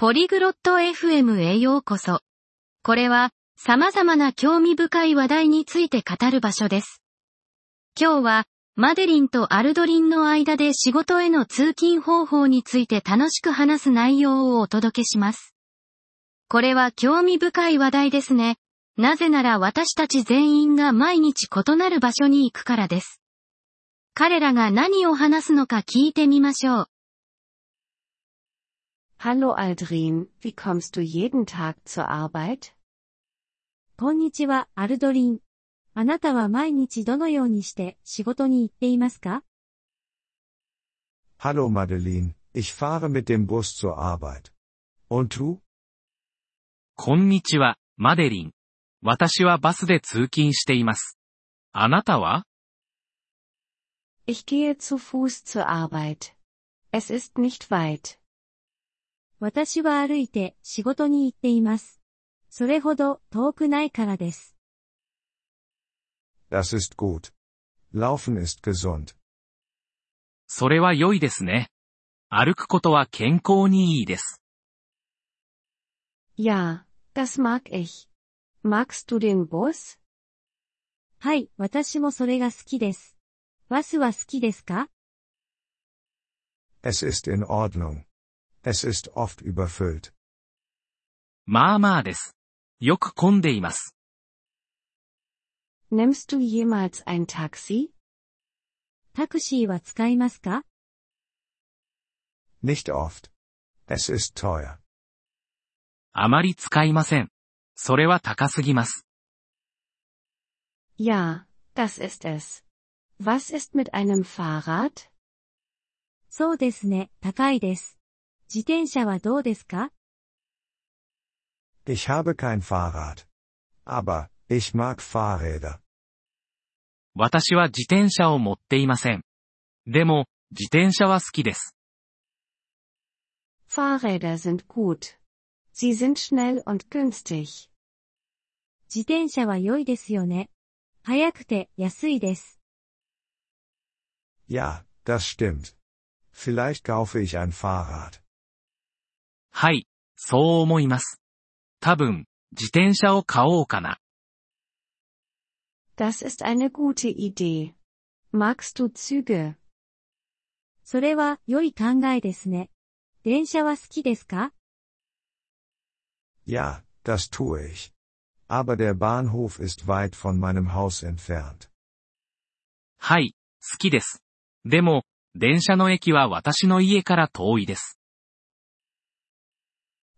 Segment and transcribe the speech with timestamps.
[0.00, 2.20] ポリグロット FM へようこそ。
[2.82, 7.02] これは、様々な興味深い話題について語る場所です。
[8.00, 8.44] 今日は、
[8.76, 15.54] マデリンとアルドリンの間で仕事への通勤方法について楽しく話す内容をお届けします。
[16.48, 18.56] これは興味深い話題ですね。
[18.96, 23.20] なぜなら私たち全員が毎日異なる場所に行くからです。
[24.14, 26.86] 彼らが何を話すのか聞いてみましょう。
[29.19, 32.73] Hallo Aldrin, wie kommst du jeden Tag zur Arbeit?
[33.97, 35.39] こんにちは、アルドリン。
[35.93, 39.43] あなたは毎日どのようにして仕事に行っていますか
[41.39, 44.51] Hallo Madeline, ich fahre mit dem Bus zur Arbeit.
[45.09, 45.59] Und du?
[46.95, 48.51] こんにちは、マデリン。
[49.01, 51.17] 私はバスで通勤しています。
[51.71, 52.43] あなたは
[54.27, 56.33] Ich gehe zu Fuß zur Arbeit.
[56.91, 58.18] Es ist nicht weit.
[59.42, 62.02] 私は歩いて仕事に行っています。
[62.50, 64.54] それほど遠くないからです。
[66.50, 67.32] Das ist gut.
[67.94, 69.14] Laufen ist gesund.
[70.46, 71.70] それは良いですね。
[72.28, 74.42] 歩くことは健康にいいです。
[76.36, 78.08] Ja, das mag ich.
[78.62, 79.98] Magst du den Bus?
[81.18, 83.16] はい、私もそれが好きです。
[83.70, 84.90] バスは好きですか
[86.82, 88.09] ？Es ist in Ordnung.
[88.63, 90.11] Es ist oft überfüllt.
[91.45, 92.35] まあまあです。
[92.79, 93.95] よく混んでいます。
[95.91, 97.91] Nimmst du jemals ein Taxi?
[99.13, 100.63] タクシーは使いますか
[102.63, 103.29] Nicht oft.
[103.87, 104.79] Es ist teuer.
[106.11, 107.29] あまり使いません。
[107.75, 109.05] それは高すぎます。
[110.97, 112.63] Ja, das ist es.
[113.21, 115.09] Was ist mit einem Fahrrad?
[116.29, 117.97] そうですね、高いです。
[118.53, 119.91] 自転車はどうですか
[121.87, 123.27] Ich habe kein Fahrrad.
[123.85, 125.79] Aber, ich mag Fahrräder.
[127.13, 129.23] 私は自転車を持っていません。
[129.85, 131.75] でも、自転車は好きです。
[133.69, 135.17] Fahrräder sind gut.
[135.73, 137.69] Sie sind schnell und günstig.
[138.87, 140.49] 自転車は良いですよね。
[141.03, 142.59] 早くて安いです。
[144.47, 145.75] Ja, das stimmt.
[146.31, 148.18] Vielleicht kaufe ich ein Fahrrad.
[149.62, 151.20] はい、そう思います。
[151.80, 153.98] 多分、自転車を買おうかな。
[155.98, 157.74] Das ist eine gute Idee.
[158.32, 159.56] Magst du Züge?
[160.82, 162.70] それは良い考えですね。
[163.22, 164.54] 電車は好きですか
[166.46, 167.92] Ja, das tue ich.
[168.48, 171.68] Aber der Bahnhof ist weit von meinem Haus entfernt.
[172.96, 174.22] はい、好きです。
[174.64, 175.04] でも、
[175.34, 177.99] 電車の駅は私の家から遠いです。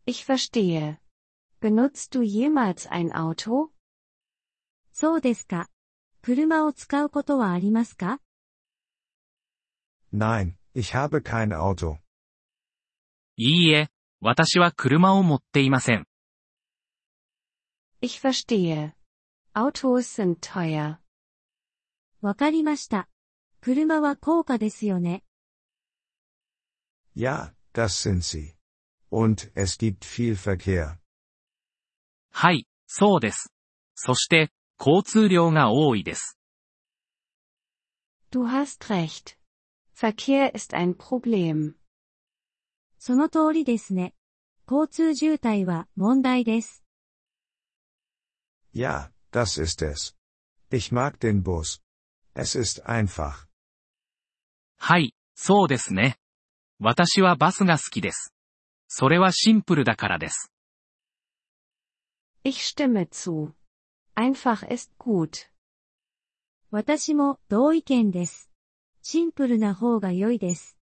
[0.05, 0.99] Ich verstehe.
[1.59, 3.71] Benutzt du jemals ein Auto?
[4.91, 5.69] そうですか。
[6.21, 8.19] 車を使うことはありますか
[10.13, 11.97] Nein, ich habe kein Auto.
[13.35, 13.89] いいえ、
[14.21, 16.07] 私は車を持っていません。
[18.01, 18.93] Ich verstehe.
[19.53, 20.97] Autos sind teuer.
[22.21, 23.07] わかりました。
[23.61, 25.23] 車は高価ですよね。
[27.15, 28.55] Ja, das sind sie.
[29.12, 30.96] Und es gibt viel Verkehr.
[32.30, 33.52] はい、そうです。
[33.94, 34.50] そして、
[34.80, 36.38] 交通量が多いです。
[38.30, 39.36] Du hast recht.
[39.94, 41.74] Verkehr ist ein Problem.
[42.98, 44.14] その通りですね。
[44.66, 46.82] 交通渋滞は問題です。
[48.72, 50.16] Ja, das ist es.
[50.70, 51.82] Ich mag den Bus.
[52.34, 53.46] Es ist einfach.
[54.78, 56.16] はい、そうですね。
[56.80, 58.31] 私はバスが好きです。
[58.94, 60.52] それはシンプルだからです。
[62.44, 63.54] Ich stimme zu.
[64.14, 65.48] Einfach ist gut.
[66.70, 68.50] 私も同意見です。
[69.00, 70.76] シンプルな方が良いです。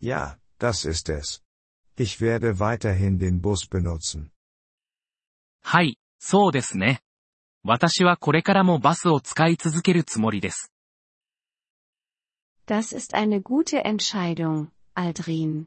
[0.00, 1.42] Ja, das ist es.
[1.98, 4.30] Ich werde weiterhin den Bus benutzen.
[5.60, 7.02] はい、そうですね。
[7.62, 10.72] 私はこれからもバスを使い続けるつもりです。
[12.66, 15.66] Das ist eine gute Entscheidung, Aldrin.